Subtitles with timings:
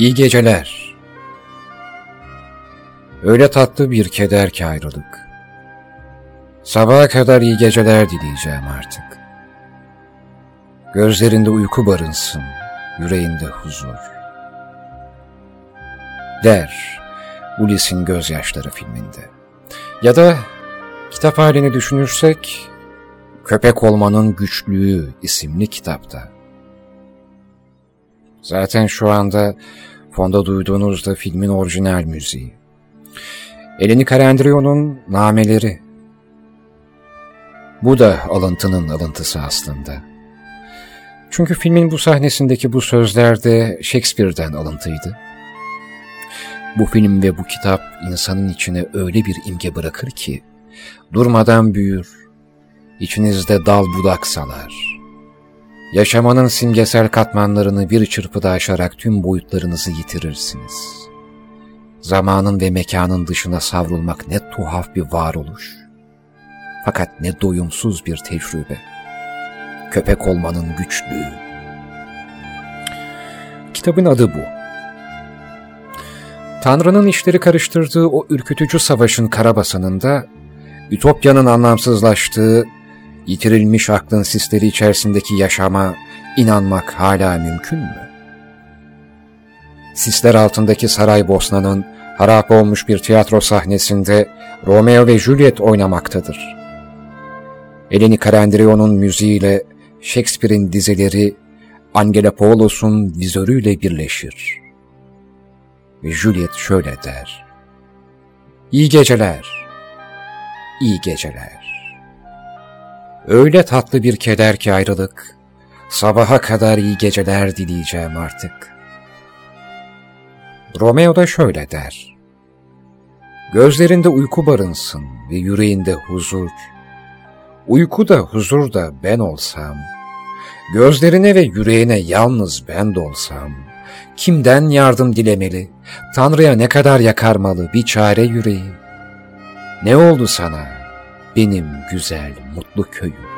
[0.00, 0.94] İyi geceler.
[3.22, 5.18] Öyle tatlı bir keder ki ayrılık.
[6.62, 9.04] Sabaha kadar iyi geceler dileyeceğim artık.
[10.94, 12.42] Gözlerinde uyku barınsın,
[12.98, 13.96] yüreğinde huzur.
[16.44, 17.00] Der,
[17.58, 19.30] Ulis'in gözyaşları filminde.
[20.02, 20.36] Ya da
[21.10, 22.68] kitap halini düşünürsek,
[23.44, 26.39] Köpek Olmanın Güçlüğü isimli kitapta.
[28.42, 29.54] Zaten şu anda
[30.12, 32.52] fonda duyduğunuz da filmin orijinal müziği.
[33.80, 35.80] Eleni Karendrio'nun nameleri.
[37.82, 40.02] Bu da alıntının alıntısı aslında.
[41.30, 45.18] Çünkü filmin bu sahnesindeki bu sözler de Shakespeare'den alıntıydı.
[46.78, 50.42] Bu film ve bu kitap insanın içine öyle bir imge bırakır ki,
[51.12, 52.08] durmadan büyür,
[53.00, 54.99] içinizde dal budak salar.
[55.92, 60.72] Yaşamanın simgesel katmanlarını bir çırpıda aşarak tüm boyutlarınızı yitirirsiniz.
[62.00, 65.76] Zamanın ve mekanın dışına savrulmak ne tuhaf bir varoluş.
[66.84, 68.78] Fakat ne doyumsuz bir tecrübe.
[69.90, 71.32] Köpek olmanın güçlüğü.
[73.74, 74.42] Kitabın adı bu.
[76.62, 80.26] Tanrı'nın işleri karıştırdığı o ürkütücü savaşın karabasanında,
[80.90, 82.66] Ütopya'nın anlamsızlaştığı,
[83.26, 85.94] yitirilmiş aklın sisleri içerisindeki yaşama
[86.36, 88.10] inanmak hala mümkün mü?
[89.94, 91.84] Sisler altındaki Saray Bosna'nın
[92.18, 94.28] harap olmuş bir tiyatro sahnesinde
[94.66, 96.56] Romeo ve Juliet oynamaktadır.
[97.90, 99.64] Eleni Karandrio'nun müziğiyle
[100.00, 101.34] Shakespeare'in dizeleri
[101.94, 104.60] Angela Paulos'un vizörüyle birleşir.
[106.04, 107.44] Ve Juliet şöyle der.
[108.72, 109.46] İyi geceler,
[110.80, 111.59] iyi geceler.
[113.28, 115.36] Öyle tatlı bir keder ki ayrılık,
[115.88, 118.52] sabaha kadar iyi geceler dileyeceğim artık.
[120.80, 122.16] Romeo da şöyle der.
[123.52, 126.50] Gözlerinde uyku barınsın ve yüreğinde huzur.
[127.68, 129.76] Uyku da huzur da ben olsam,
[130.74, 133.52] gözlerine ve yüreğine yalnız ben de olsam,
[134.16, 135.70] kimden yardım dilemeli,
[136.14, 138.72] Tanrı'ya ne kadar yakarmalı bir çare yüreği.
[139.84, 140.79] Ne oldu sana?''
[141.36, 143.29] Benim güzel, mutlu köyüm.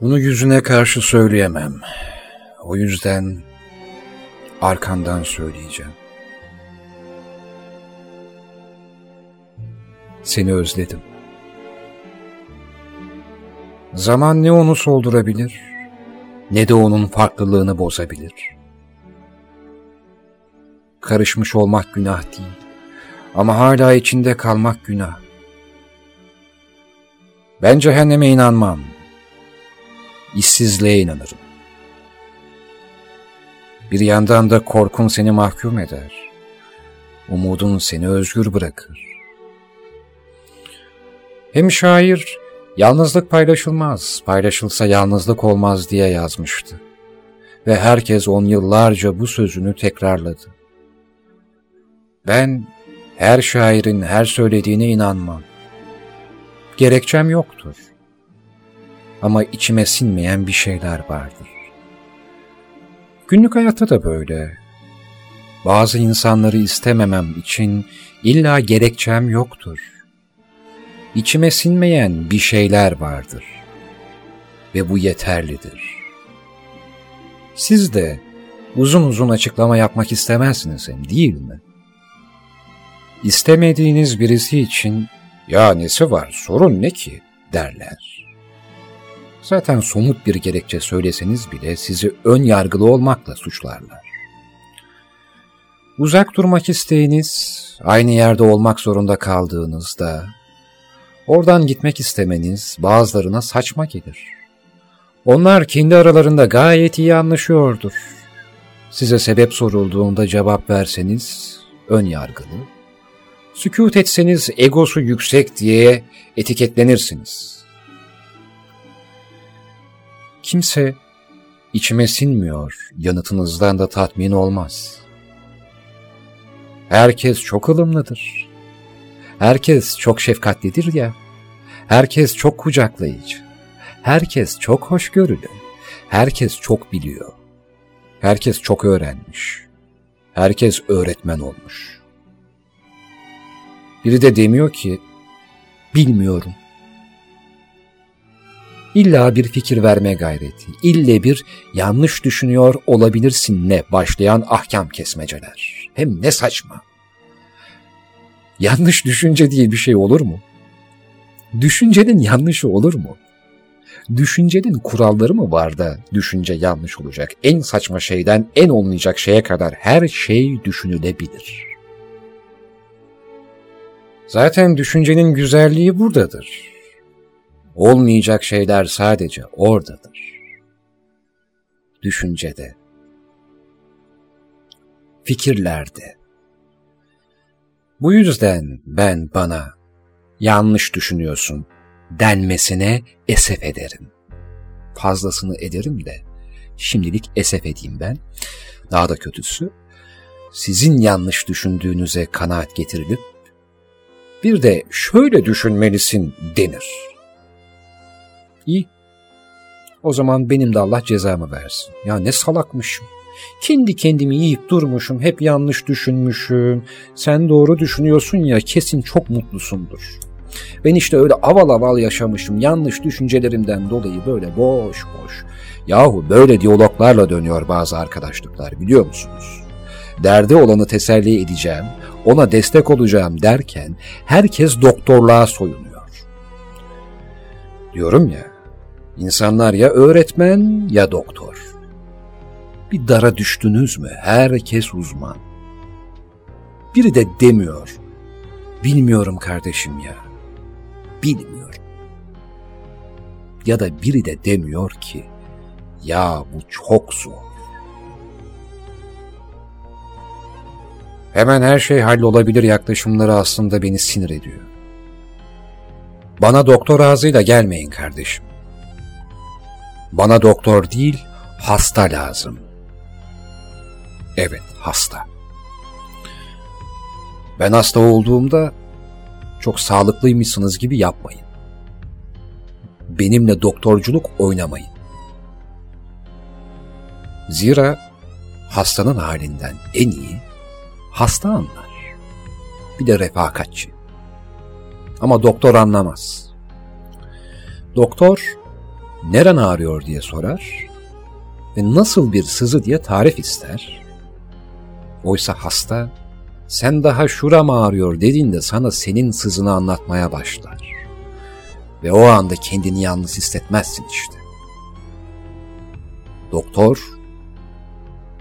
[0.00, 1.74] Bunu yüzüne karşı söyleyemem.
[2.62, 3.42] O yüzden
[4.60, 5.92] arkandan söyleyeceğim.
[10.22, 11.00] Seni özledim.
[13.94, 15.60] Zaman ne onu soldurabilir,
[16.50, 18.32] ne de onun farklılığını bozabilir.
[21.00, 22.48] Karışmış olmak günah değil
[23.34, 25.18] ama hala içinde kalmak günah.
[27.62, 28.89] Ben cehenneme inanmam.
[30.34, 31.38] İşsizliğe inanırım.
[33.90, 36.30] Bir yandan da korkun seni mahkum eder.
[37.28, 39.06] Umudun seni özgür bırakır.
[41.52, 42.38] Hem şair
[42.76, 46.80] yalnızlık paylaşılmaz, paylaşılsa yalnızlık olmaz diye yazmıştı.
[47.66, 50.46] Ve herkes on yıllarca bu sözünü tekrarladı.
[52.26, 52.66] Ben
[53.16, 55.42] her şairin her söylediğine inanmam.
[56.76, 57.74] Gerekçem yoktur.
[59.22, 61.48] Ama içime sinmeyen bir şeyler vardır.
[63.28, 64.58] Günlük hayatta da böyle.
[65.64, 67.86] Bazı insanları istememem için
[68.22, 69.78] illa gerekçem yoktur.
[71.14, 73.44] İçime sinmeyen bir şeyler vardır.
[74.74, 75.82] Ve bu yeterlidir.
[77.54, 78.20] Siz de
[78.76, 81.60] uzun uzun açıklama yapmak istemezsiniz değil mi?
[83.24, 85.06] İstemediğiniz birisi için
[85.48, 87.20] ya nesi var sorun ne ki
[87.52, 88.29] derler.
[89.42, 94.10] Zaten somut bir gerekçe söyleseniz bile sizi ön yargılı olmakla suçlarlar.
[95.98, 100.26] Uzak durmak isteğiniz, aynı yerde olmak zorunda kaldığınızda,
[101.26, 104.24] oradan gitmek istemeniz bazılarına saçma gelir.
[105.24, 107.92] Onlar kendi aralarında gayet iyi anlaşıyordur.
[108.90, 111.56] Size sebep sorulduğunda cevap verseniz
[111.88, 112.46] ön yargılı,
[113.54, 116.04] Sükut etseniz egosu yüksek diye
[116.36, 117.59] etiketlenirsiniz.
[120.50, 120.94] Kimse
[121.72, 124.98] içime sinmiyor yanıtınızdan da tatmin olmaz.
[126.88, 128.48] Herkes çok ılımlıdır.
[129.38, 131.14] Herkes çok şefkatlidir ya.
[131.88, 133.36] Herkes çok kucaklayıcı.
[134.02, 135.48] Herkes çok hoşgörülü.
[136.08, 137.32] Herkes çok biliyor.
[138.20, 139.66] Herkes çok öğrenmiş.
[140.34, 142.00] Herkes öğretmen olmuş.''
[144.04, 145.00] Biri de demiyor ki,
[145.94, 146.54] bilmiyorum.
[148.94, 151.44] İlla bir fikir verme gayreti, ille bir
[151.74, 155.88] yanlış düşünüyor olabilirsin ne başlayan ahkam kesmeceler.
[155.94, 156.80] Hem ne saçma.
[158.58, 160.40] Yanlış düşünce diye bir şey olur mu?
[161.60, 163.16] Düşüncenin yanlışı olur mu?
[164.16, 167.30] Düşüncenin kuralları mı var da düşünce yanlış olacak?
[167.42, 171.70] En saçma şeyden en olmayacak şeye kadar her şey düşünülebilir.''
[174.30, 176.62] Zaten düşüncenin güzelliği buradadır.
[177.74, 180.40] Olmayacak şeyler sadece oradadır.
[182.02, 182.74] Düşüncede,
[185.24, 186.16] fikirlerde.
[188.00, 189.74] Bu yüzden ben bana
[190.40, 191.66] yanlış düşünüyorsun
[192.10, 194.10] denmesine esef ederim.
[194.94, 196.16] Fazlasını ederim de
[196.76, 198.16] şimdilik esef edeyim ben.
[198.90, 199.70] Daha da kötüsü
[200.52, 203.20] sizin yanlış düşündüğünüze kanaat getirilip
[204.44, 206.84] bir de şöyle düşünmelisin denir.
[208.66, 208.86] İyi.
[210.02, 211.94] O zaman benim de Allah cezamı versin.
[212.06, 213.06] Ya ne salakmışım.
[213.62, 216.84] Kendi kendimi yiyip durmuşum, hep yanlış düşünmüşüm.
[217.14, 220.18] Sen doğru düşünüyorsun ya kesin çok mutlusundur.
[220.84, 225.44] Ben işte öyle aval aval yaşamışım, yanlış düşüncelerimden dolayı böyle boş boş.
[225.86, 229.62] Yahu böyle diyaloglarla dönüyor bazı arkadaşlıklar biliyor musunuz?
[230.22, 231.84] Derdi olanı teselli edeceğim,
[232.24, 235.90] ona destek olacağım derken herkes doktorluğa soyunuyor.
[237.94, 238.49] Diyorum ya,
[239.20, 241.56] insanlar ya öğretmen ya doktor.
[242.92, 245.36] Bir dara düştünüz mü herkes uzman.
[246.94, 247.96] Biri de demiyor,
[248.84, 250.14] bilmiyorum kardeşim ya,
[251.22, 251.82] bilmiyorum.
[253.66, 255.24] Ya da biri de demiyor ki,
[256.04, 257.32] ya bu çok zor.
[261.32, 264.60] Hemen her şey hallolabilir yaklaşımları aslında beni sinir ediyor.
[266.42, 268.49] Bana doktor ağzıyla gelmeyin kardeşim.
[270.12, 271.24] Bana doktor değil,
[271.58, 272.58] hasta lazım.
[274.36, 275.24] Evet, hasta.
[277.58, 278.72] Ben hasta olduğumda
[279.60, 281.40] çok sağlıklıymışsınız gibi yapmayın.
[283.08, 284.90] Benimle doktorculuk oynamayın.
[287.48, 287.98] Zira
[288.68, 290.40] hastanın halinden en iyi
[291.12, 291.90] hasta anlar.
[293.00, 293.90] Bir de refakatçi.
[295.20, 296.50] Ama doktor anlamaz.
[297.96, 298.59] Doktor
[299.24, 300.86] neren ağrıyor diye sorar
[301.76, 304.02] ve nasıl bir sızı diye tarif ister.
[305.24, 306.10] Oysa hasta
[306.68, 310.90] sen daha şuram ağrıyor dediğinde sana senin sızını anlatmaya başlar.
[312.02, 314.34] Ve o anda kendini yalnız hissetmezsin işte.
[316.52, 316.98] Doktor,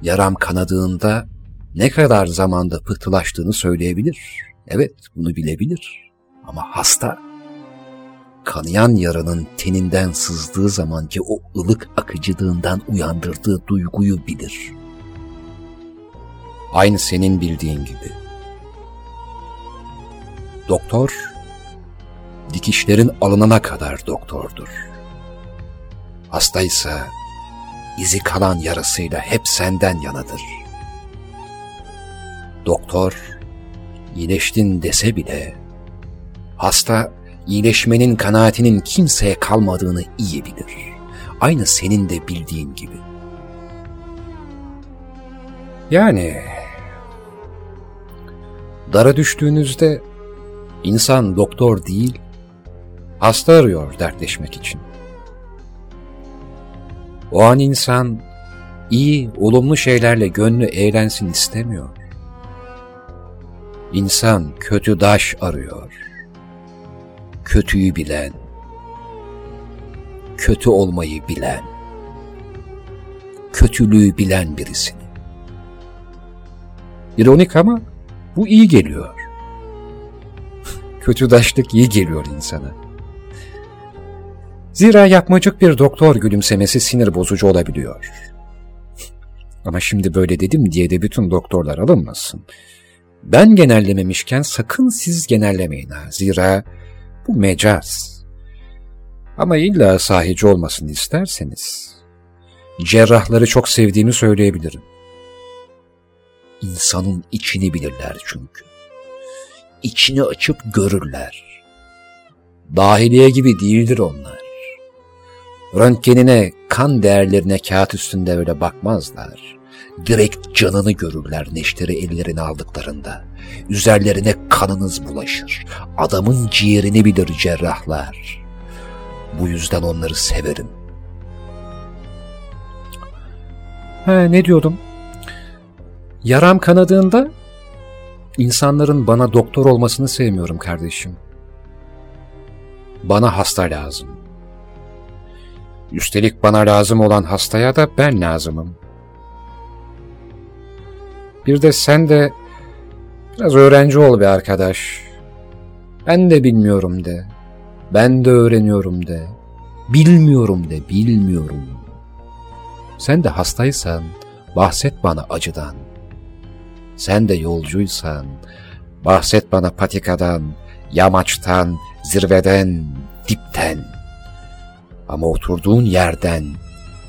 [0.01, 1.27] yaram kanadığında
[1.75, 4.19] ne kadar zamanda pıhtılaştığını söyleyebilir.
[4.67, 6.12] Evet, bunu bilebilir.
[6.48, 7.17] Ama hasta,
[8.50, 14.72] kanayan yaranın teninden sızdığı zamanki o ılık akıcılığından uyandırdığı duyguyu bilir.
[16.74, 18.12] Aynı senin bildiğin gibi.
[20.70, 21.13] Doktor,
[22.53, 24.70] dikişlerin alınana kadar doktordur.
[26.29, 27.08] Hastaysa
[28.00, 30.41] izi kalan yarasıyla hep senden yanadır.
[32.65, 33.13] Doktor,
[34.15, 35.56] iyileştin dese bile,
[36.58, 37.18] hasta
[37.50, 40.75] iyileşmenin kanaatinin kimseye kalmadığını iyi bilir.
[41.41, 42.98] Aynı senin de bildiğin gibi.
[45.91, 46.41] Yani
[48.94, 50.01] dara düştüğünüzde
[50.84, 52.20] insan doktor değil,
[53.20, 54.82] hasta arıyor dertleşmek için.
[57.32, 58.22] O an insan
[58.91, 61.89] iyi, olumlu şeylerle gönlü eğlensin istemiyor.
[63.94, 66.09] İnsan kötü daş arıyor.
[67.50, 68.32] Kötüyü bilen,
[70.38, 71.63] kötü olmayı bilen,
[73.53, 75.01] kötülüğü bilen birisini.
[77.18, 77.82] İronik ama
[78.36, 79.15] bu iyi geliyor.
[81.01, 82.72] kötü daşlık iyi geliyor insana.
[84.74, 88.06] Zira yapmacık bir doktor gülümsemesi sinir bozucu olabiliyor.
[89.65, 92.46] Ama şimdi böyle dedim diye de bütün doktorlar alınmasın.
[93.24, 96.12] Ben genellememişken sakın siz genellemeyin ha.
[96.12, 96.63] Zira
[97.29, 98.19] bu mecaz.
[99.38, 101.95] Ama illa sahici olmasını isterseniz,
[102.83, 104.81] cerrahları çok sevdiğimi söyleyebilirim.
[106.62, 108.65] İnsanın içini bilirler çünkü.
[109.83, 111.63] İçini açıp görürler.
[112.75, 114.39] Dahiliye gibi değildir onlar.
[115.75, 119.59] Röntgenine, kan değerlerine kağıt üstünde öyle bakmazlar
[120.05, 123.24] direkt canını görürler neşteri ellerine aldıklarında.
[123.69, 125.65] Üzerlerine kanınız bulaşır.
[125.98, 128.43] Adamın ciğerini bilir cerrahlar.
[129.39, 130.67] Bu yüzden onları severim.
[134.05, 134.77] He, ne diyordum?
[136.24, 137.27] Yaram kanadığında
[138.38, 141.15] insanların bana doktor olmasını sevmiyorum kardeşim.
[143.03, 144.09] Bana hasta lazım.
[145.91, 148.75] Üstelik bana lazım olan hastaya da ben lazımım.
[151.50, 152.34] Bir de sen de
[153.38, 155.01] biraz öğrenci ol be arkadaş.
[156.08, 157.25] Ben de bilmiyorum de.
[157.94, 159.27] Ben de öğreniyorum de.
[159.94, 161.63] Bilmiyorum de, bilmiyorum.
[162.98, 164.03] Sen de hastaysan
[164.56, 165.75] bahset bana acıdan.
[166.96, 168.25] Sen de yolcuysan
[169.06, 170.44] bahset bana patikadan,
[170.91, 172.86] yamaçtan, zirveden,
[173.29, 173.77] dipten.
[175.08, 176.46] Ama oturduğun yerden,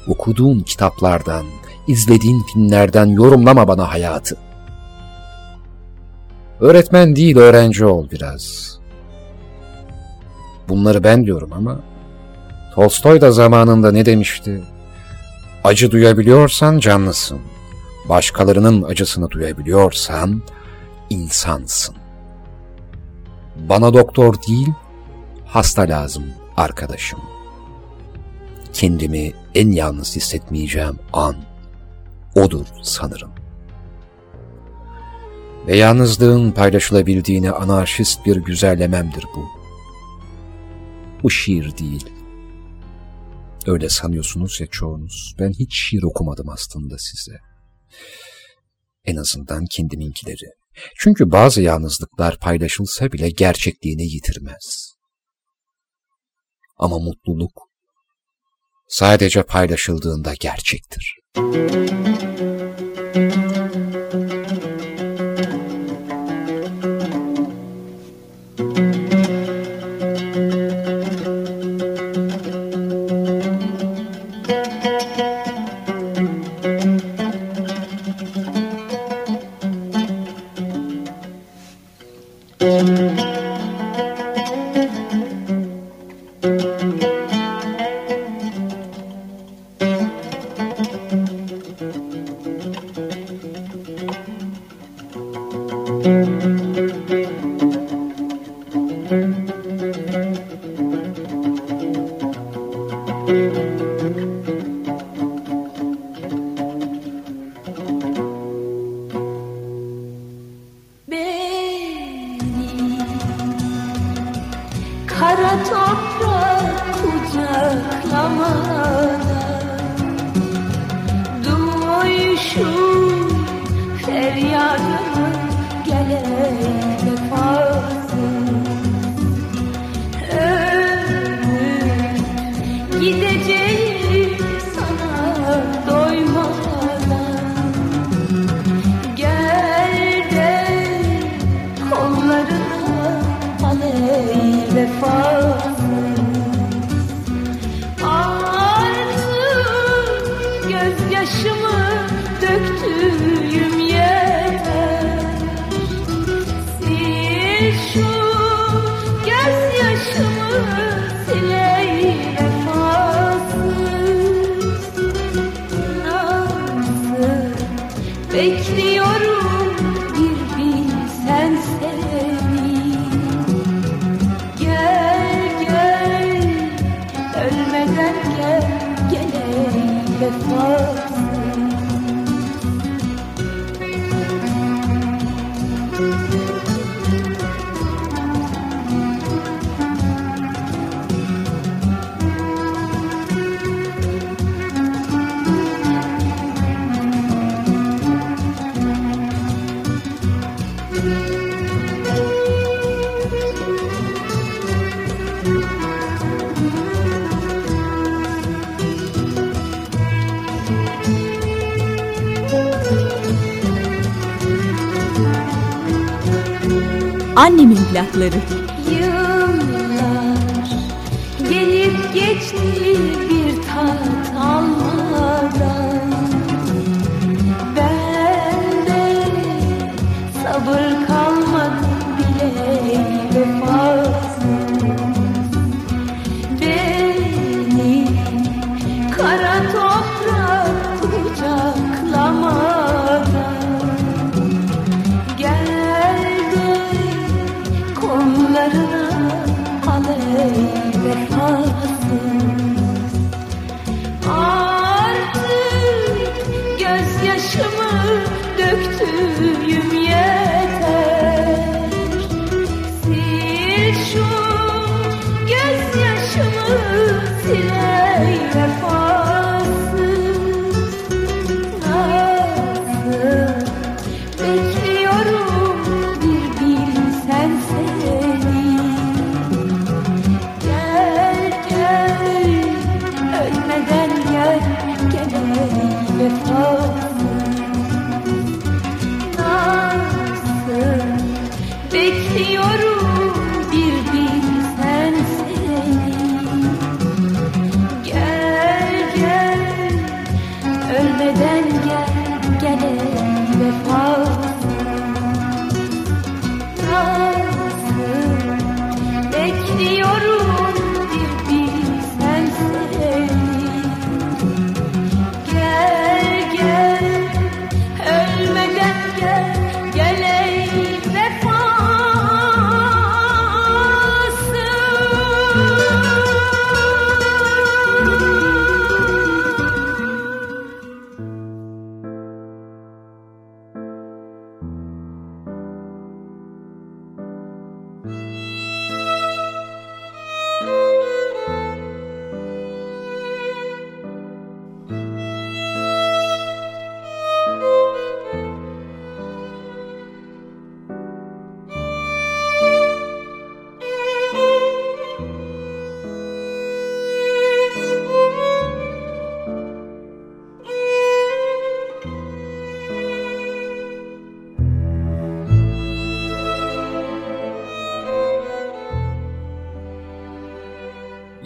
[0.08, 1.44] okuduğun kitaplardan,
[1.86, 4.36] izlediğin filmlerden yorumlama bana hayatı.
[6.60, 8.78] Öğretmen değil öğrenci ol biraz.
[10.68, 11.80] Bunları ben diyorum ama
[12.74, 14.62] Tolstoy da zamanında ne demişti?
[15.64, 17.40] Acı duyabiliyorsan canlısın.
[18.08, 20.42] Başkalarının acısını duyabiliyorsan
[21.10, 21.94] insansın.
[23.56, 24.68] Bana doktor değil,
[25.46, 26.24] hasta lazım
[26.56, 27.20] arkadaşım.
[28.72, 31.36] Kendimi en yalnız hissetmeyeceğim an
[32.34, 33.34] odur sanırım.
[35.66, 39.48] Ve yalnızlığın paylaşılabildiğine anarşist bir güzellememdir bu.
[41.22, 42.08] Bu şiir değil.
[43.66, 45.34] Öyle sanıyorsunuz ya çoğunuz.
[45.38, 47.38] Ben hiç şiir okumadım aslında size.
[49.04, 50.50] En azından kendiminkileri.
[50.96, 54.94] Çünkü bazı yalnızlıklar paylaşılsa bile gerçekliğini yitirmez.
[56.78, 57.52] Ama mutluluk
[58.88, 61.19] sadece paylaşıldığında gerçektir.
[61.34, 61.54] thank
[63.16, 63.39] you
[218.20, 218.59] Çocukları.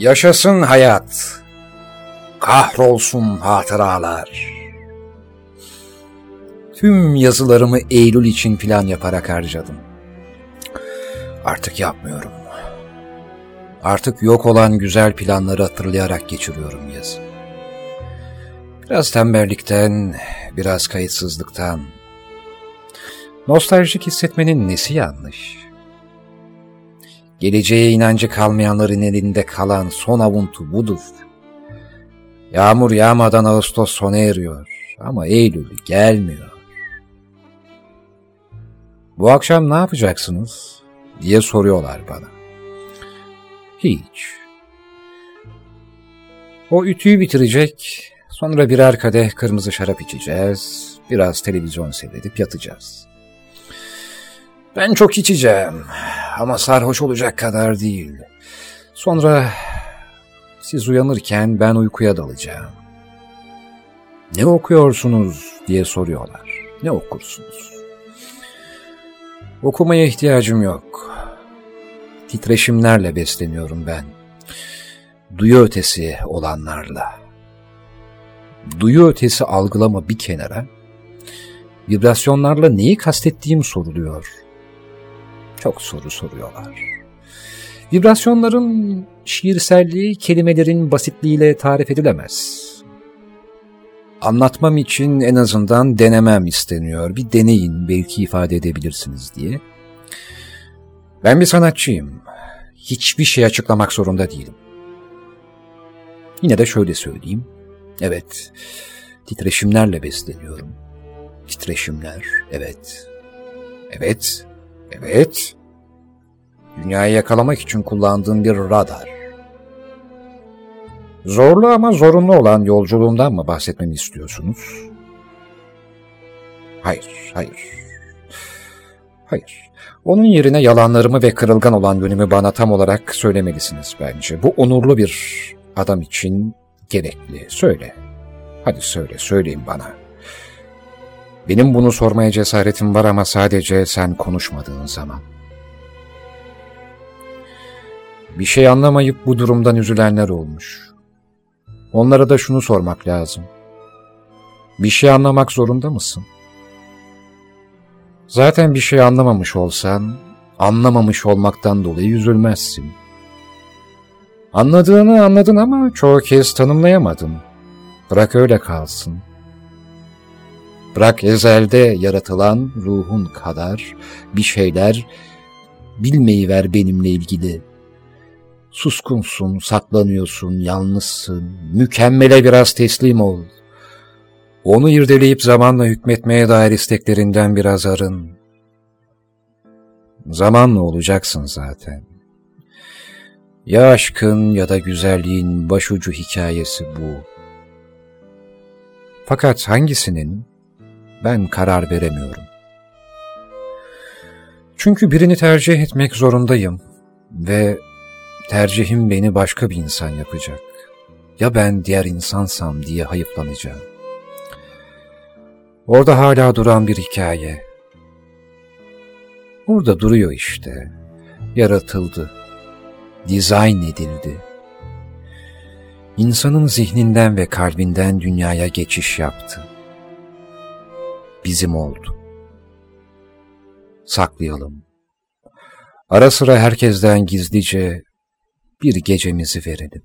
[0.04, 1.40] Yaşasın hayat,
[2.40, 4.52] kahrolsun hatıralar.
[6.76, 9.76] Tüm yazılarımı Eylül için plan yaparak harcadım.
[11.44, 12.30] Artık yapmıyorum.
[13.82, 17.20] Artık yok olan güzel planları hatırlayarak geçiriyorum yazı.
[18.82, 20.14] Biraz tembellikten,
[20.56, 21.80] biraz kayıtsızlıktan.
[23.48, 25.63] Nostaljik hissetmenin nesi yanlış?
[27.40, 31.00] Geleceğe inancı kalmayanların elinde kalan son avuntu budur.
[32.52, 34.68] Yağmur yağmadan Ağustos sona eriyor
[35.00, 36.50] ama Eylül gelmiyor.
[39.18, 40.82] Bu akşam ne yapacaksınız?
[41.22, 42.28] diye soruyorlar bana.
[43.78, 44.34] Hiç.
[46.70, 53.13] O ütüyü bitirecek, sonra birer kadeh kırmızı şarap içeceğiz, biraz televizyon seyredip yatacağız.''
[54.76, 55.84] Ben çok içeceğim
[56.38, 58.12] ama sarhoş olacak kadar değil.
[58.94, 59.50] Sonra
[60.60, 62.66] siz uyanırken ben uykuya dalacağım.
[64.36, 66.50] Ne okuyorsunuz diye soruyorlar.
[66.82, 67.74] Ne okursunuz?
[69.62, 71.10] Okumaya ihtiyacım yok.
[72.28, 74.04] Titreşimlerle besleniyorum ben.
[75.38, 77.14] Duyu ötesi olanlarla.
[78.80, 80.66] Duyu ötesi algılama bir kenara,
[81.88, 84.43] vibrasyonlarla neyi kastettiğim soruluyor.
[85.64, 86.74] Çok soru soruyorlar.
[87.92, 92.64] Vibrasyonların şiirselliği kelimelerin basitliğiyle tarif edilemez.
[94.20, 97.16] Anlatmam için en azından denemem isteniyor.
[97.16, 99.60] Bir deneyin belki ifade edebilirsiniz diye.
[101.24, 102.22] Ben bir sanatçıyım.
[102.76, 104.54] Hiçbir şey açıklamak zorunda değilim.
[106.42, 107.44] Yine de şöyle söyleyeyim.
[108.00, 108.52] Evet,
[109.26, 110.68] titreşimlerle besleniyorum.
[111.48, 113.08] Titreşimler, evet.
[113.90, 114.46] Evet,
[114.98, 115.54] evet.
[116.82, 119.08] Dünyayı yakalamak için kullandığım bir radar.
[121.24, 124.58] Zorlu ama zorunlu olan yolculuğumdan mı bahsetmemi istiyorsunuz?
[126.82, 127.84] Hayır, hayır.
[129.26, 129.70] Hayır.
[130.04, 134.42] Onun yerine yalanlarımı ve kırılgan olan yönümü bana tam olarak söylemelisiniz bence.
[134.42, 135.14] Bu onurlu bir
[135.76, 136.54] adam için
[136.90, 137.46] gerekli.
[137.48, 137.94] Söyle.
[138.64, 140.03] Hadi söyle, söyleyin bana.
[141.48, 145.20] Benim bunu sormaya cesaretim var ama sadece sen konuşmadığın zaman.
[148.38, 150.90] Bir şey anlamayıp bu durumdan üzülenler olmuş.
[151.92, 153.44] Onlara da şunu sormak lazım.
[154.78, 156.24] Bir şey anlamak zorunda mısın?
[158.28, 160.14] Zaten bir şey anlamamış olsan,
[160.58, 162.92] anlamamış olmaktan dolayı üzülmezsin.
[164.52, 167.36] Anladığını anladın ama çoğu kez tanımlayamadın.
[168.10, 169.18] Bırak öyle kalsın.
[170.96, 173.96] Bırak ezelde yaratılan ruhun kadar
[174.36, 175.06] bir şeyler
[175.98, 177.62] bilmeyi ver benimle ilgili.
[178.70, 181.56] Suskunsun, saklanıyorsun, yalnızsın.
[181.72, 183.44] Mükemmele biraz teslim ol.
[184.64, 188.30] Onu irdeleyip zamanla hükmetmeye dair isteklerinden biraz arın.
[190.26, 192.04] Zamanla olacaksın zaten.
[193.66, 197.34] Ya aşkın ya da güzelliğin başucu hikayesi bu.
[199.26, 200.44] Fakat hangisinin
[201.24, 202.42] ben karar veremiyorum.
[204.76, 206.80] Çünkü birini tercih etmek zorundayım
[207.32, 207.78] ve
[208.50, 210.60] tercihim beni başka bir insan yapacak.
[211.40, 213.78] Ya ben diğer insansam diye hayıflanacağım.
[215.86, 217.64] Orada hala duran bir hikaye.
[219.66, 220.92] Orada duruyor işte.
[221.56, 222.30] Yaratıldı.
[223.28, 224.36] Dizayn edildi.
[226.16, 229.73] İnsanın zihninden ve kalbinden dünyaya geçiş yaptı.
[231.44, 232.16] Bizim oldu.
[234.06, 234.82] Saklayalım.
[236.08, 238.02] Ara sıra herkesten gizlice
[238.82, 240.02] bir gecemizi verelim.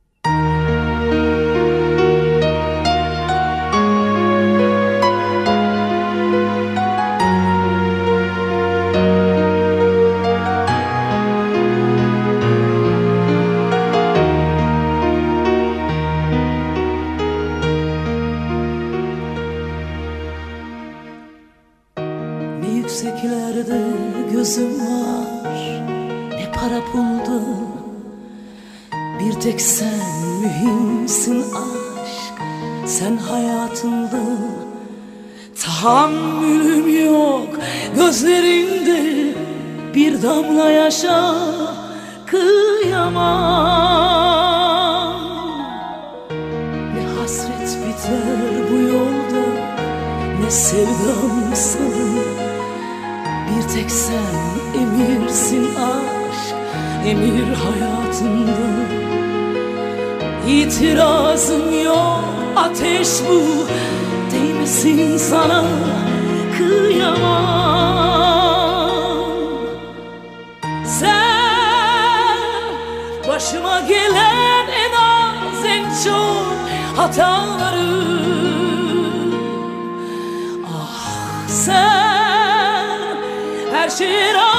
[73.40, 76.54] Başıma gelen en az en çok
[76.98, 78.04] hataları.
[80.68, 83.18] Ah sen
[83.72, 84.59] her şeye rağmen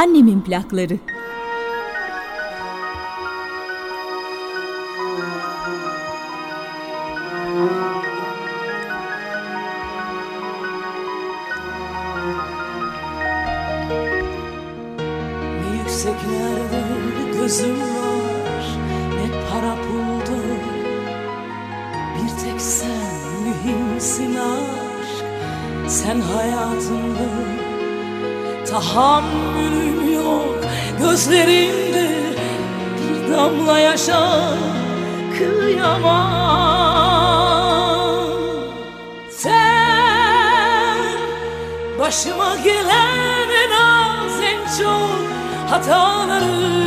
[0.00, 0.98] Annemin plakları.
[15.72, 16.82] Yükseklerde
[17.32, 18.78] gözüm var
[19.16, 20.40] Ne para pulda
[22.14, 22.90] Bir tek sen
[23.44, 25.24] mühimsin aşk
[25.88, 27.60] Sen hayatımda
[28.70, 29.49] Tahammülüm yok
[31.10, 32.10] Gözlerimde
[32.98, 34.54] Bir damla yaşa
[35.38, 36.30] Kıyamam.
[39.30, 40.96] Sen
[41.98, 45.20] Başıma gelen en az en çok
[45.70, 46.79] hatalarım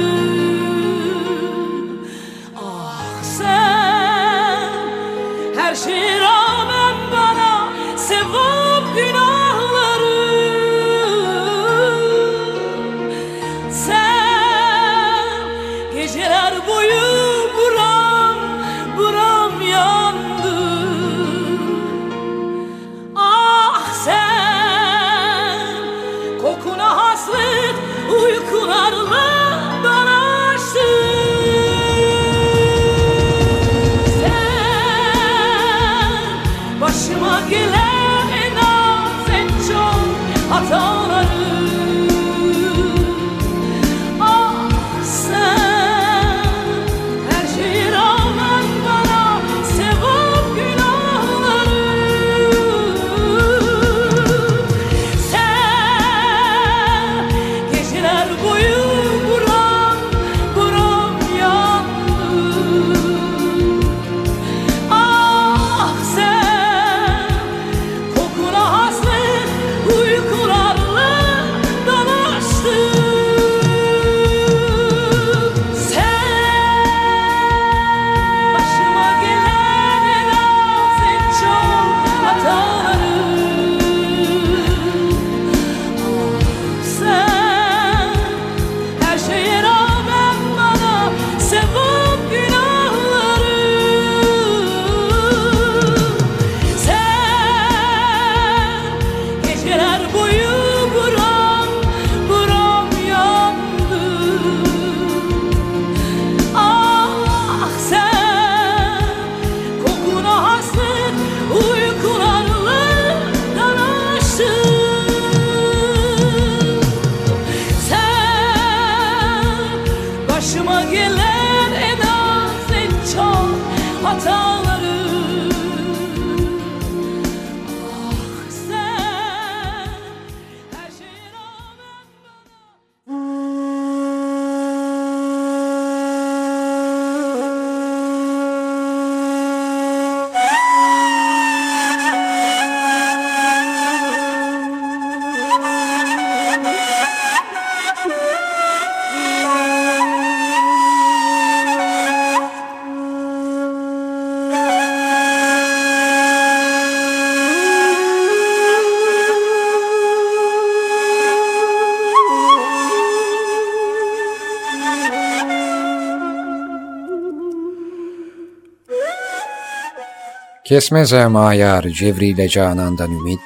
[170.74, 173.40] Kesmez mayar cevriyle canandan ümit,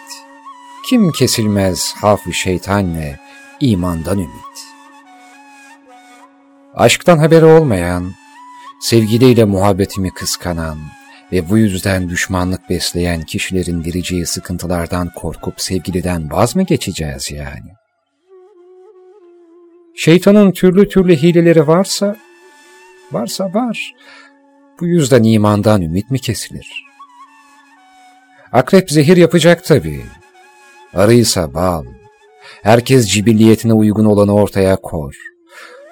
[0.90, 3.20] kim kesilmez hafı şeytanle
[3.60, 4.58] imandan ümit.
[6.76, 8.12] Aşktan haberi olmayan,
[8.82, 10.78] sevgiliyle muhabbetimi kıskanan
[11.32, 17.72] ve bu yüzden düşmanlık besleyen kişilerin vereceği sıkıntılardan korkup sevgiliden vaz mı geçeceğiz yani?
[19.96, 22.16] Şeytanın türlü türlü hileleri varsa,
[23.12, 23.94] varsa var.
[24.80, 26.87] Bu yüzden imandan ümit mi kesilir?
[28.52, 30.06] Akrep zehir yapacak tabii.
[30.94, 31.86] Arıysa bal.
[32.64, 35.16] Herkes cibilliyetine uygun olanı ortaya kor.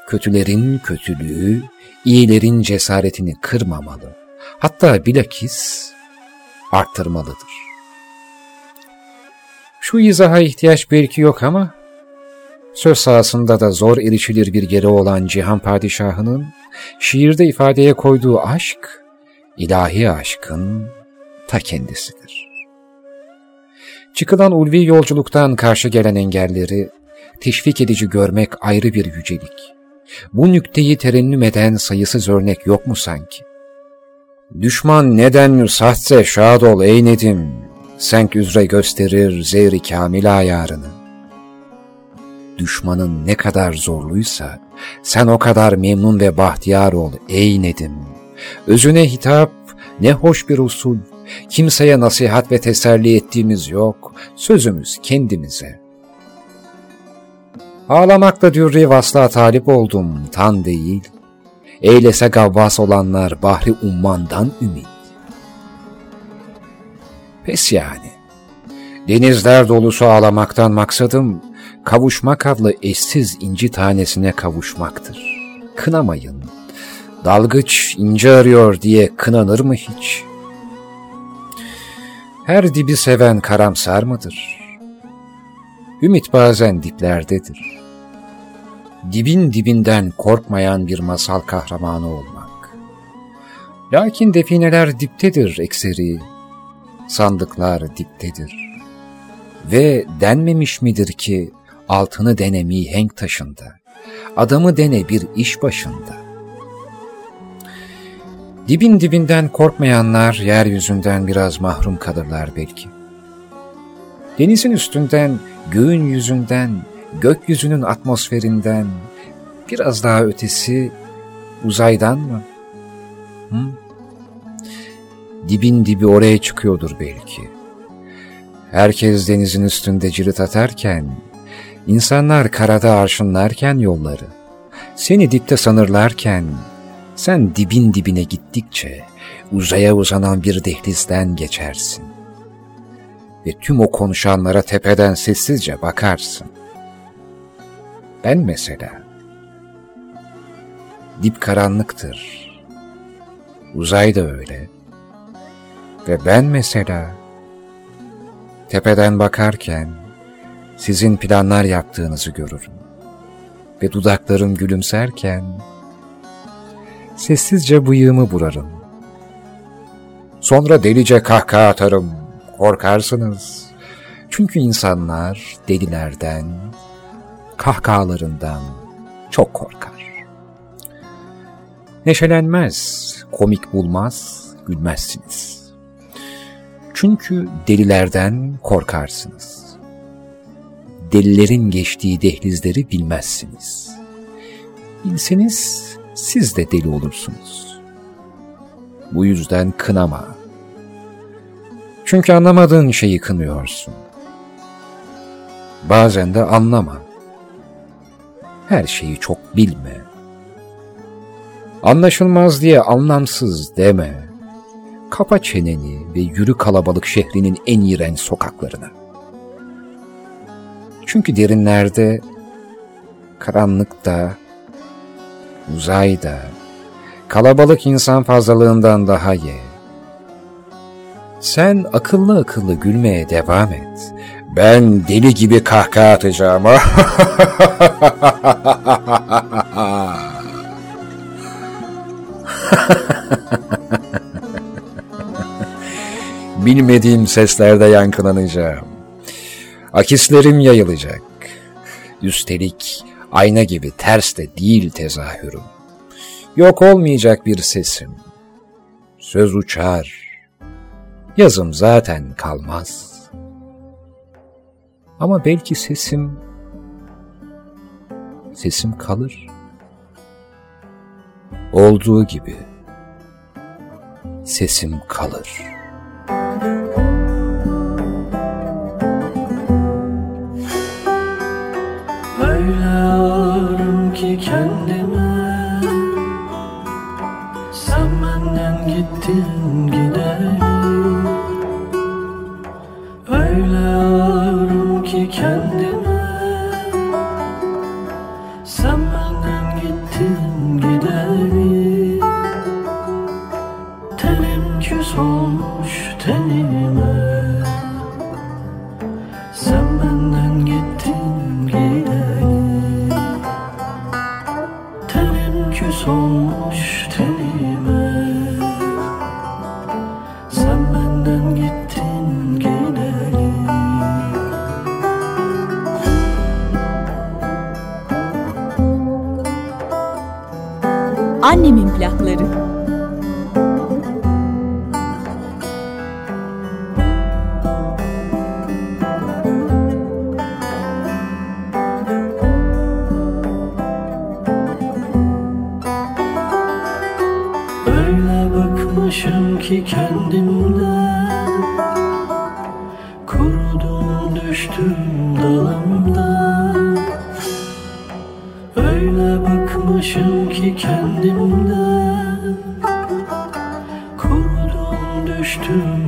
[0.07, 1.61] Kötülerin kötülüğü,
[2.05, 4.15] iyilerin cesaretini kırmamalı.
[4.59, 5.89] Hatta bilakis
[6.71, 7.65] arttırmalıdır.
[9.81, 11.73] Şu izaha ihtiyaç belki yok ama
[12.73, 16.47] söz sahasında da zor erişilir bir yeri olan Cihan Padişahı'nın
[16.99, 19.03] şiirde ifadeye koyduğu aşk,
[19.57, 20.89] ilahi aşkın
[21.47, 22.44] ta kendisidir.
[24.15, 26.89] Çıkılan ulvi yolculuktan karşı gelen engelleri
[27.39, 29.73] teşvik edici görmek ayrı bir yücelik.
[30.33, 33.43] Bu nükteyi terennüm eden sayısız örnek yok mu sanki?
[34.61, 37.51] Düşman neden sahtse şad ol ey Nedim,
[37.97, 40.91] senk üzre gösterir zehri kamil ayarını.
[42.57, 44.59] Düşmanın ne kadar zorluysa,
[45.03, 47.95] sen o kadar memnun ve bahtiyar ol ey Nedim.
[48.67, 49.51] Özüne hitap,
[49.99, 50.97] ne hoş bir usul,
[51.49, 55.79] kimseye nasihat ve teselli ettiğimiz yok, sözümüz kendimize.
[57.89, 61.01] Ağlamakla dürri vasla talip oldum, tan değil.
[61.81, 64.87] Eylese gavvas olanlar bahri ummandan ümit.
[67.43, 68.11] Pes yani.
[69.07, 71.41] Denizler dolusu ağlamaktan maksadım,
[71.83, 75.19] kavuşmak adlı eşsiz inci tanesine kavuşmaktır.
[75.75, 76.43] Kınamayın.
[77.25, 80.23] Dalgıç ince arıyor diye kınanır mı hiç?
[82.45, 84.59] Her dibi seven karamsar mıdır?
[86.01, 87.79] Ümit bazen diplerdedir.
[89.11, 92.49] Dibin dibinden korkmayan bir masal kahramanı olmak.
[93.93, 96.19] Lakin defineler diptedir ekseri,
[97.07, 98.55] sandıklar diptedir.
[99.71, 101.51] Ve denmemiş midir ki
[101.89, 103.79] altını dene mihenk taşında,
[104.37, 106.24] adamı dene bir iş başında.
[108.67, 112.89] Dibin dibinden korkmayanlar yeryüzünden biraz mahrum kalırlar belki.
[114.39, 115.39] Denizin üstünden,
[115.71, 116.71] göğün yüzünden,
[117.21, 118.87] gökyüzünün atmosferinden,
[119.71, 120.91] biraz daha ötesi
[121.63, 122.41] uzaydan mı?
[123.49, 123.57] Hı?
[125.49, 127.41] Dibin dibi oraya çıkıyordur belki.
[128.71, 131.05] Herkes denizin üstünde cirit atarken,
[131.87, 134.25] insanlar karada arşınlarken yolları,
[134.95, 136.45] seni dipte sanırlarken,
[137.15, 139.03] sen dibin dibine gittikçe
[139.51, 142.05] uzaya uzanan bir dehlizden geçersin.
[143.45, 146.47] Ve tüm o konuşanlara tepeden sessizce bakarsın.
[148.23, 148.89] Ben mesela.
[151.23, 152.45] Dip karanlıktır.
[153.75, 154.69] Uzay da öyle.
[156.07, 157.11] Ve ben mesela
[158.69, 159.89] tepeden bakarken
[160.77, 162.73] sizin planlar yaptığınızı görürüm.
[163.83, 165.43] Ve dudaklarım gülümserken
[167.15, 168.67] sessizce bıyığımı burarım.
[170.41, 172.11] Sonra delice kahkaha atarım,
[172.57, 173.65] korkarsınız.
[174.29, 176.45] Çünkü insanlar delilerden,
[177.57, 178.61] kahkahalarından
[179.31, 180.25] çok korkar.
[182.05, 185.65] Neşelenmez, komik bulmaz, gülmezsiniz.
[186.93, 189.65] Çünkü delilerden korkarsınız.
[191.11, 193.95] Delilerin geçtiği dehlizleri bilmezsiniz.
[195.05, 197.79] Bilseniz siz de deli olursunuz.
[199.11, 200.25] Bu yüzden kınama.
[202.05, 203.93] Çünkü anlamadığın şeyi kınıyorsun.
[205.89, 206.97] Bazen de anlama.
[208.69, 210.01] Her şeyi çok bilme.
[211.83, 214.25] Anlaşılmaz diye anlamsız deme.
[215.09, 218.91] Kapa çeneni ve yürü kalabalık şehrinin en iğrenç sokaklarına.
[221.05, 222.21] Çünkü derinlerde,
[223.39, 224.35] karanlıkta,
[225.75, 226.39] uzayda,
[227.27, 229.59] kalabalık insan fazlalığından daha ye.
[231.39, 234.13] Sen akıllı akıllı gülmeye devam et.
[234.55, 236.63] Ben deli gibi kahkaha atacağım.
[246.57, 248.85] Bilmediğim seslerde yankılanacağım.
[249.93, 251.21] Akislerim yayılacak.
[252.21, 253.03] Üstelik
[253.35, 255.63] ayna gibi ters de değil tezahürüm.
[256.55, 258.15] Yok olmayacak bir sesim.
[259.17, 260.25] Söz uçar.
[261.37, 263.15] Yazım zaten kalmaz.
[265.19, 266.39] Ama belki sesim,
[268.53, 269.47] sesim kalır.
[271.73, 272.55] Olduğu gibi
[274.45, 275.74] sesim kalır.''
[289.25, 289.54] till
[360.05, 362.57] bıkmışım ki kendimden
[364.17, 366.04] Kurudum düştüm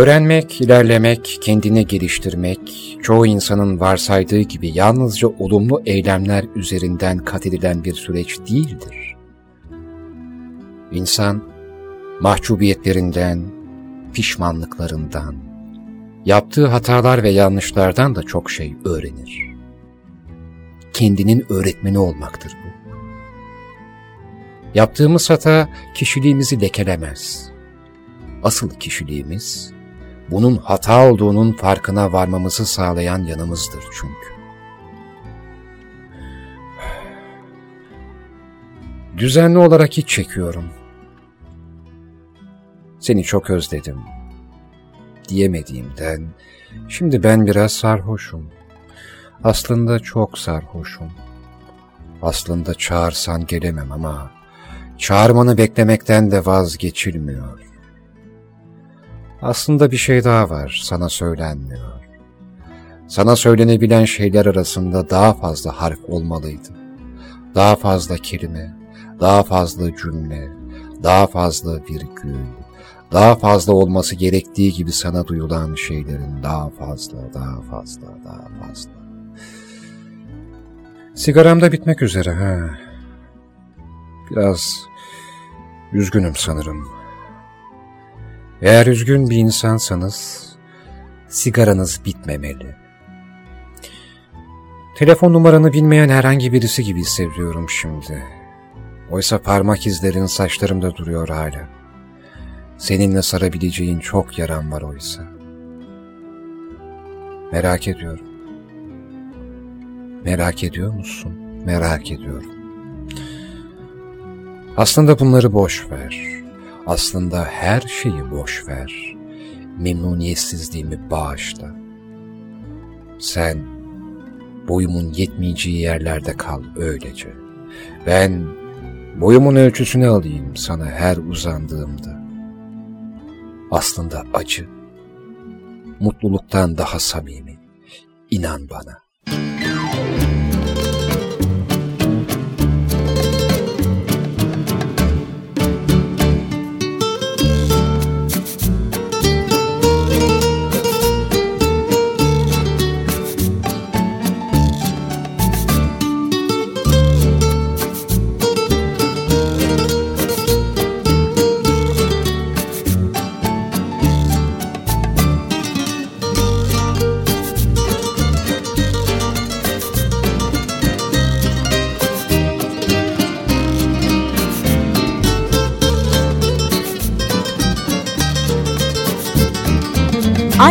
[0.00, 2.60] Öğrenmek, ilerlemek, kendini geliştirmek,
[3.02, 9.16] çoğu insanın varsaydığı gibi yalnızca olumlu eylemler üzerinden kat edilen bir süreç değildir.
[10.92, 11.42] İnsan,
[12.20, 13.44] mahcubiyetlerinden,
[14.14, 15.34] pişmanlıklarından,
[16.24, 19.42] yaptığı hatalar ve yanlışlardan da çok şey öğrenir.
[20.92, 22.90] Kendinin öğretmeni olmaktır bu.
[24.74, 27.50] Yaptığımız hata kişiliğimizi lekelemez.
[28.42, 29.79] Asıl kişiliğimiz,
[30.30, 34.40] bunun hata olduğunun farkına varmamızı sağlayan yanımızdır çünkü.
[39.16, 40.64] Düzenli olarak iç çekiyorum.
[42.98, 44.00] Seni çok özledim.
[45.28, 46.26] Diyemediğimden,
[46.88, 48.50] şimdi ben biraz sarhoşum.
[49.44, 51.12] Aslında çok sarhoşum.
[52.22, 54.30] Aslında çağırsan gelemem ama
[54.98, 57.69] çağırmanı beklemekten de vazgeçilmiyor.
[59.42, 62.00] Aslında bir şey daha var, sana söylenmiyor.
[63.08, 66.68] Sana söylenebilen şeyler arasında daha fazla harf olmalıydı.
[67.54, 68.76] Daha fazla kelime,
[69.20, 70.48] daha fazla cümle,
[71.02, 72.36] daha fazla virgül,
[73.12, 78.90] daha fazla olması gerektiği gibi sana duyulan şeylerin daha fazla, daha fazla, daha fazla.
[81.14, 82.70] Sigaram da bitmek üzere ha.
[84.30, 84.76] Biraz
[85.92, 86.99] üzgünüm sanırım.
[88.62, 90.48] Eğer üzgün bir insansanız
[91.28, 92.76] sigaranız bitmemeli.
[94.96, 98.24] Telefon numaranı bilmeyen herhangi birisi gibi hissediyorum şimdi.
[99.10, 101.68] Oysa parmak izlerin saçlarımda duruyor hala.
[102.78, 105.22] Seninle sarabileceğin çok yaram var oysa.
[107.52, 108.26] Merak ediyorum.
[110.24, 111.32] Merak ediyor musun?
[111.64, 112.50] Merak ediyorum.
[114.76, 116.39] Aslında bunları boş ver.
[116.86, 119.16] Aslında her şeyi boş ver.
[119.78, 121.74] Memnuniyetsizliğimi bağışla.
[123.18, 123.58] Sen
[124.68, 127.34] boyumun yetmeyeceği yerlerde kal öylece.
[128.06, 128.46] Ben
[129.20, 132.20] boyumun ölçüsünü alayım sana her uzandığımda.
[133.70, 134.68] Aslında acı,
[136.00, 137.58] mutluluktan daha samimi.
[138.30, 138.98] İnan bana.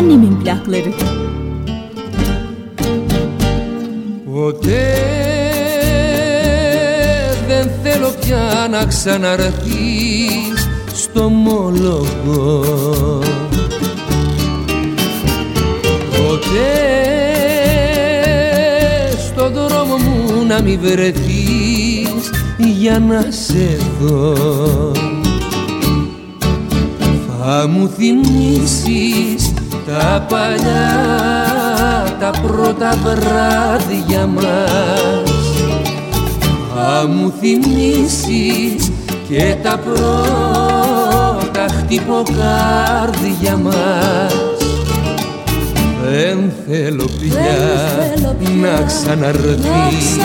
[0.09, 0.91] Annemin plakları.
[4.33, 4.95] Ποτέ
[7.47, 12.63] δεν θέλω πια να ξαναρθείς στο μόλογο
[16.11, 16.75] Ποτέ
[19.27, 24.35] στο δρόμο μου να μην βρεθείς για να σε δω
[27.37, 29.48] Θα μου θυμίσεις
[29.89, 30.87] τα παλιά
[32.19, 35.29] τα πρώτα βράδια μας.
[36.75, 38.91] Θα μου θυμίσεις
[39.29, 44.33] και τα πρώτα χτυποκάρδια μας.
[46.03, 47.57] Δεν θέλω πια
[48.61, 50.17] να ξαναρθείς.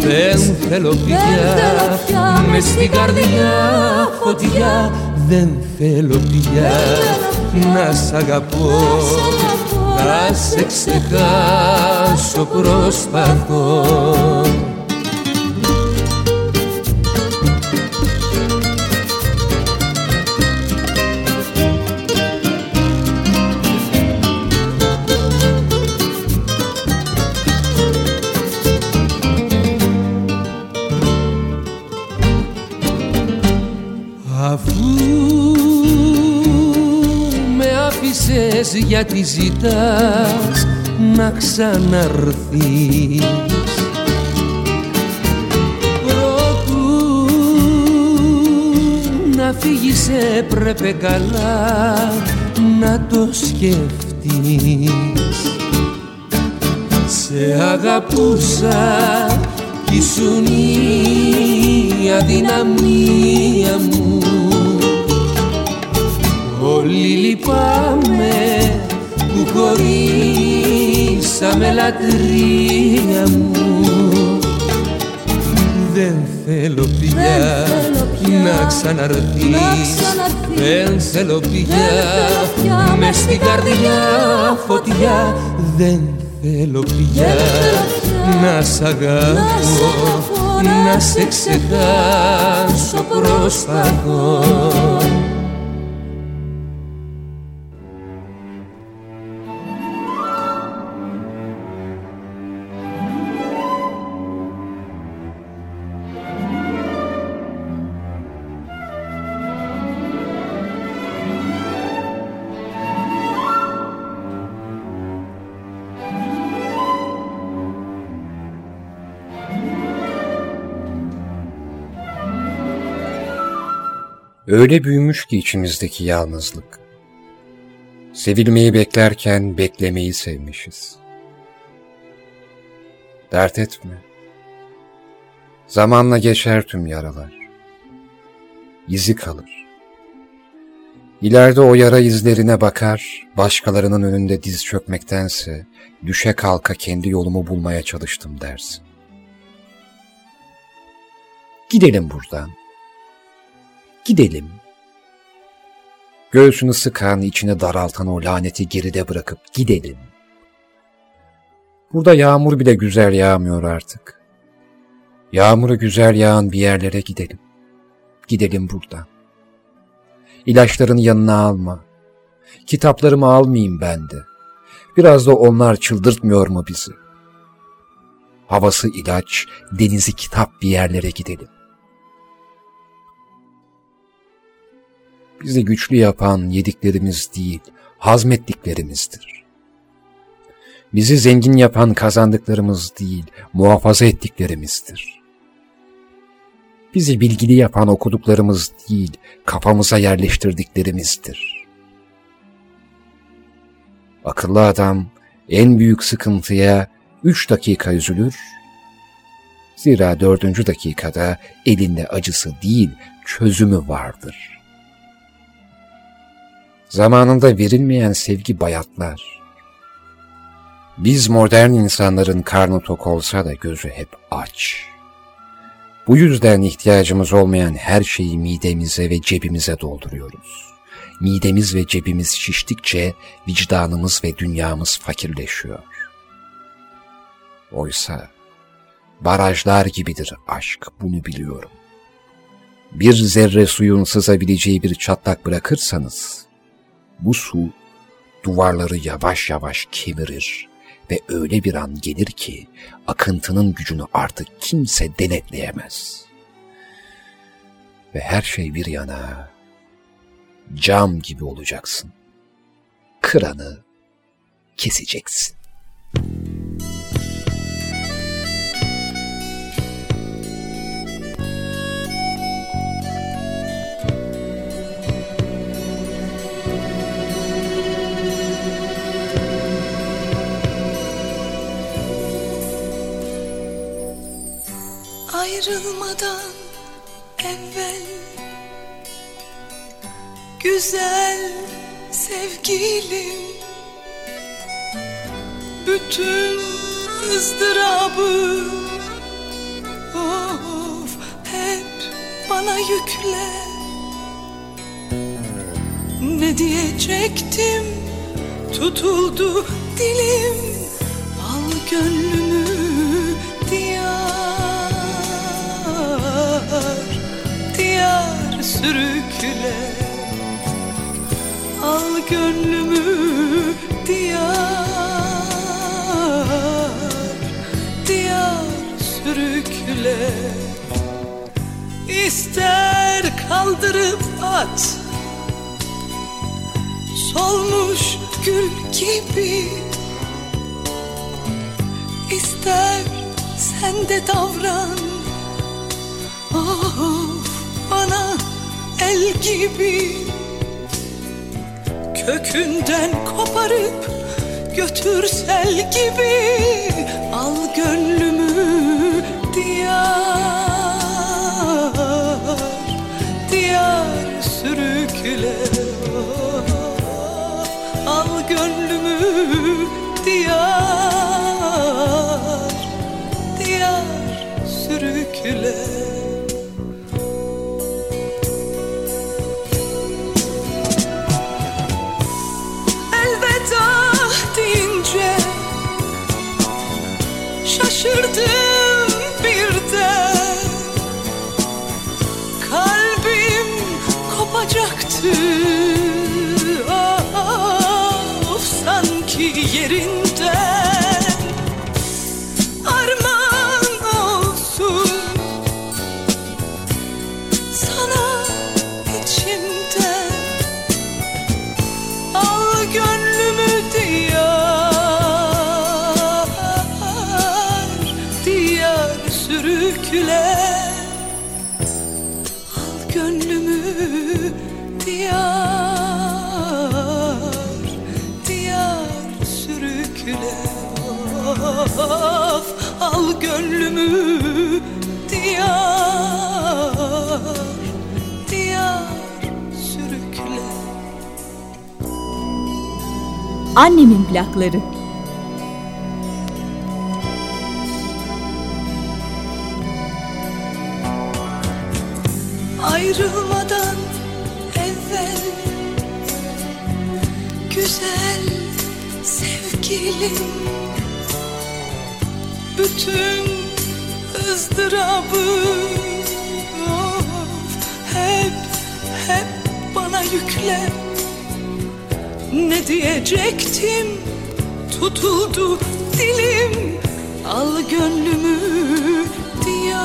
[0.00, 3.52] Δεν θέλω πια με στην καρδιά
[4.22, 4.90] φωτιά.
[5.28, 5.48] Δεν
[5.78, 6.70] θέλω πια
[7.54, 8.70] να σ' αγαπώ.
[9.96, 13.84] Να σε ξεχάσω προσπαθώ
[38.78, 40.66] γιατί ζητάς
[41.16, 43.22] να ξαναρθείς;
[46.06, 47.26] Προτού
[49.36, 52.12] να φύγεις έπρεπε καλά
[52.80, 54.90] να το σκεφτείς.
[57.06, 59.26] Σε αγαπούσα
[59.84, 60.46] κι ήσουν
[62.04, 63.91] η αδυναμία μου
[66.82, 68.34] Πολύ λυπάμαι
[69.16, 70.92] που χωρίσαμε
[71.72, 74.38] λατρεία μου.
[75.94, 76.14] Δεν
[76.46, 77.66] θέλω πια
[78.44, 79.94] να ξαναρθείς
[80.54, 84.00] Δεν θέλω πια μες στην καρδιά
[84.66, 85.36] φωτιά.
[85.76, 86.00] Δεν
[86.42, 87.34] θέλω πια
[88.42, 94.44] να σ' αγαπώ να σε ξεχάσω προσπαθώ
[124.52, 126.80] Öyle büyümüş ki içimizdeki yalnızlık.
[128.12, 130.96] Sevilmeyi beklerken beklemeyi sevmişiz.
[133.32, 134.02] Dert etme.
[135.66, 137.32] Zamanla geçer tüm yaralar.
[138.88, 139.66] İzi kalır.
[141.22, 145.66] İleride o yara izlerine bakar, başkalarının önünde diz çökmektense
[146.06, 148.84] düşe kalka kendi yolumu bulmaya çalıştım dersin.
[151.70, 152.61] Gidelim buradan.
[154.04, 154.50] Gidelim.
[156.30, 159.96] Göğsünü sıkan, içini daraltan o laneti geride bırakıp gidelim.
[161.92, 164.20] Burada yağmur bile güzel yağmıyor artık.
[165.32, 167.38] Yağmuru güzel yağan bir yerlere gidelim.
[168.28, 169.06] Gidelim buradan.
[170.46, 171.80] İlaçların yanına alma.
[172.66, 174.16] Kitaplarımı almayayım ben de.
[174.96, 176.92] Biraz da onlar çıldırtmıyor mu bizi?
[178.46, 181.48] Havası ilaç, denizi kitap bir yerlere gidelim.
[185.42, 187.60] Bizi güçlü yapan yediklerimiz değil,
[187.98, 189.44] hazmettiklerimizdir.
[190.94, 195.20] Bizi zengin yapan kazandıklarımız değil, muhafaza ettiklerimizdir.
[196.94, 199.12] Bizi bilgili yapan okuduklarımız değil,
[199.44, 201.66] kafamıza yerleştirdiklerimizdir.
[204.24, 205.06] Akıllı adam
[205.48, 206.86] en büyük sıkıntıya
[207.24, 208.36] üç dakika üzülür,
[209.76, 212.90] zira dördüncü dakikada elinde acısı değil,
[213.26, 214.61] çözümü vardır.''
[216.92, 219.42] Zamanında verilmeyen sevgi bayatlar.
[220.98, 224.84] Biz modern insanların karnı tok olsa da gözü hep aç.
[226.06, 230.72] Bu yüzden ihtiyacımız olmayan her şeyi midemize ve cebimize dolduruyoruz.
[231.20, 233.14] Midemiz ve cebimiz şiştikçe
[233.48, 235.82] vicdanımız ve dünyamız fakirleşiyor.
[237.72, 238.30] Oysa
[239.20, 241.70] barajlar gibidir aşk, bunu biliyorum.
[242.92, 246.41] Bir zerre suyun sızabileceği bir çatlak bırakırsanız,
[247.24, 247.68] bu su
[248.44, 250.68] duvarları yavaş yavaş kemirir
[251.10, 252.68] ve öyle bir an gelir ki
[253.06, 256.24] akıntının gücünü artık kimse denetleyemez.
[258.14, 259.50] Ve her şey bir yana
[260.74, 262.12] cam gibi olacaksın.
[263.20, 263.78] Kıranı
[264.76, 265.56] keseceksin.
[285.42, 286.50] Ayrılmadan
[287.38, 288.02] evvel
[290.60, 291.52] Güzel
[292.10, 293.40] sevgilim
[295.86, 296.60] Bütün
[297.36, 298.64] ızdırabı
[300.14, 301.10] Of
[301.44, 301.86] hep
[302.50, 303.48] bana yükle.
[306.22, 307.84] Ne diyecektim?
[308.72, 309.66] Tutuldu
[309.98, 310.56] dilim
[311.42, 312.41] Al gönlümü
[318.82, 319.74] sürükle
[321.82, 323.74] Al gönlümü
[324.06, 324.86] diyar
[328.06, 330.16] Diyar sürükle.
[332.26, 334.96] İster kaldırıp at
[337.32, 339.68] Solmuş gül gibi.
[342.30, 343.02] İster
[343.56, 345.01] sen de davran
[349.12, 350.16] el gibi
[352.26, 354.10] Kökünden koparıp
[354.76, 356.34] götür sel gibi.
[357.34, 360.32] Al gönlümü diyar
[363.50, 365.71] Diyar sürükle
[399.42, 400.31] yerinden
[443.76, 444.80] Annemin plakları.
[452.82, 453.96] ayrılmadan
[454.76, 455.40] evvel
[457.74, 458.42] güzel
[459.22, 460.38] sevgilim
[462.78, 463.52] bütün
[464.52, 465.64] ızdırabı
[468.14, 468.52] hep
[469.26, 469.46] hep
[469.94, 471.01] bana yükle
[472.86, 474.06] diyecektim.
[475.00, 475.78] Tutuldu
[476.12, 477.00] dilim.
[477.48, 478.58] Al gönlümü
[479.64, 480.02] diyar.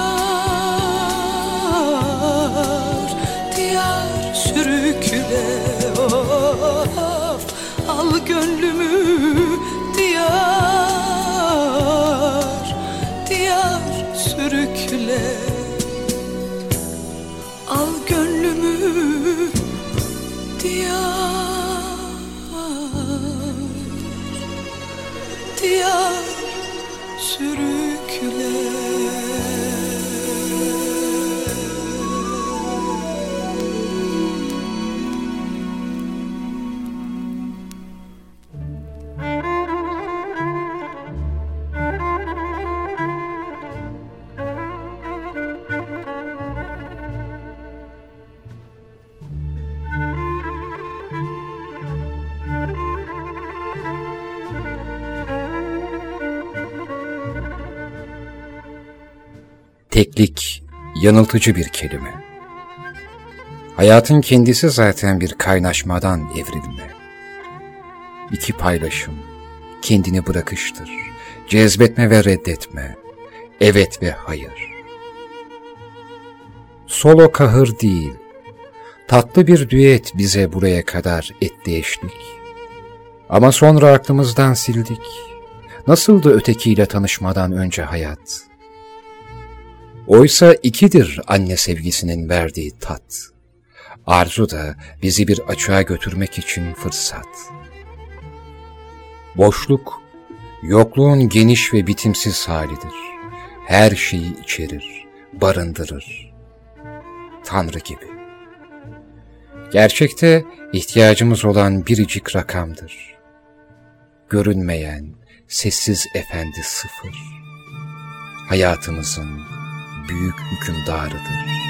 [3.57, 5.47] Diyar sürükle.
[5.99, 7.41] Of
[7.89, 9.06] al gönlümü
[59.97, 60.63] Teklik
[61.01, 62.23] yanıltıcı bir kelime.
[63.75, 66.91] Hayatın kendisi zaten bir kaynaşmadan evrilme.
[68.31, 69.13] iki paylaşım,
[69.81, 70.89] kendini bırakıştır,
[71.47, 72.95] cezbetme ve reddetme,
[73.61, 74.71] evet ve hayır.
[76.87, 78.13] Solo kahır değil,
[79.07, 82.21] tatlı bir düet bize buraya kadar etti eşlik.
[83.29, 85.01] Ama sonra aklımızdan sildik.
[85.87, 88.46] Nasıldı ötekiyle tanışmadan önce hayat?
[90.07, 93.29] Oysa ikidir anne sevgisinin verdiği tat.
[94.05, 97.27] Arzu da bizi bir açığa götürmek için fırsat.
[99.37, 100.01] Boşluk,
[100.63, 102.93] yokluğun geniş ve bitimsiz halidir.
[103.65, 106.33] Her şeyi içerir, barındırır.
[107.45, 108.07] Tanrı gibi.
[109.71, 113.15] Gerçekte ihtiyacımız olan biricik rakamdır.
[114.29, 115.05] Görünmeyen,
[115.47, 117.15] sessiz efendi sıfır.
[118.49, 119.56] Hayatımızın
[120.07, 121.66] büyük hükümdarıdır.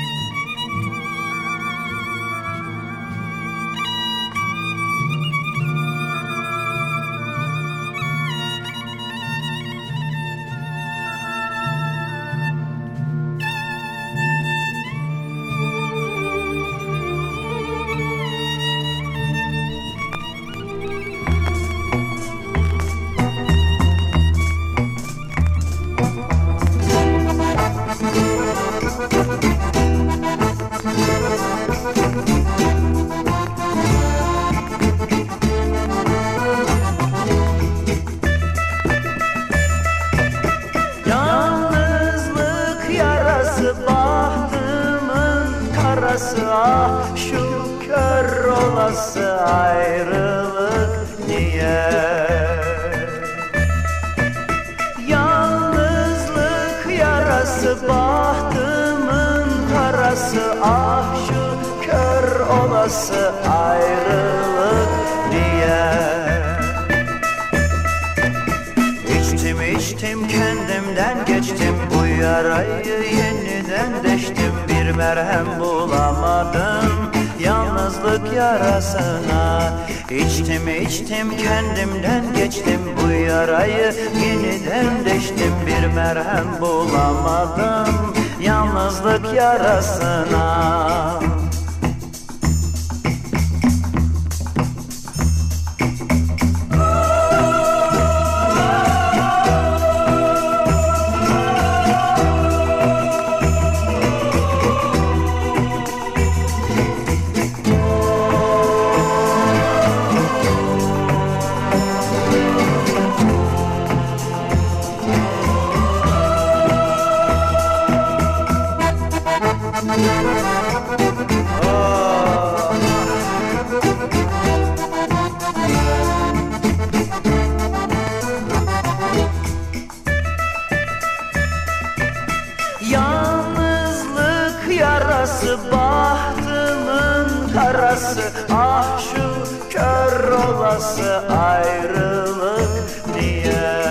[140.67, 143.83] Olası ayrılık niye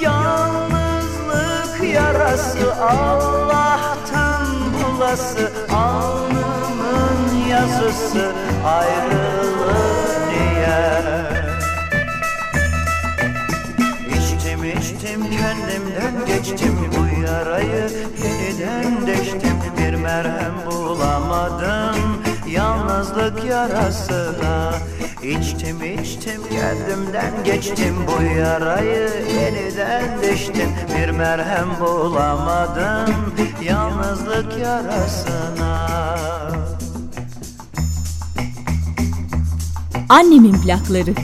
[0.00, 8.32] Yalnızlık yarası Allah'tan bulası Alnımın yazısı
[8.66, 11.02] ayrılık niye
[14.18, 17.90] İçtim içtim kendimden geçtim bu yarayı
[18.24, 22.09] yeniden deştim bir merhem bulamadım
[22.52, 24.74] yalnızlık yarasına.
[25.22, 27.94] İçtim içtim kendimden geçtim.
[28.06, 30.70] Bu yarayı yeniden deştim.
[30.96, 35.86] Bir merhem bulamadım yalnızlık yarasına.
[40.08, 41.14] Annemin plakları.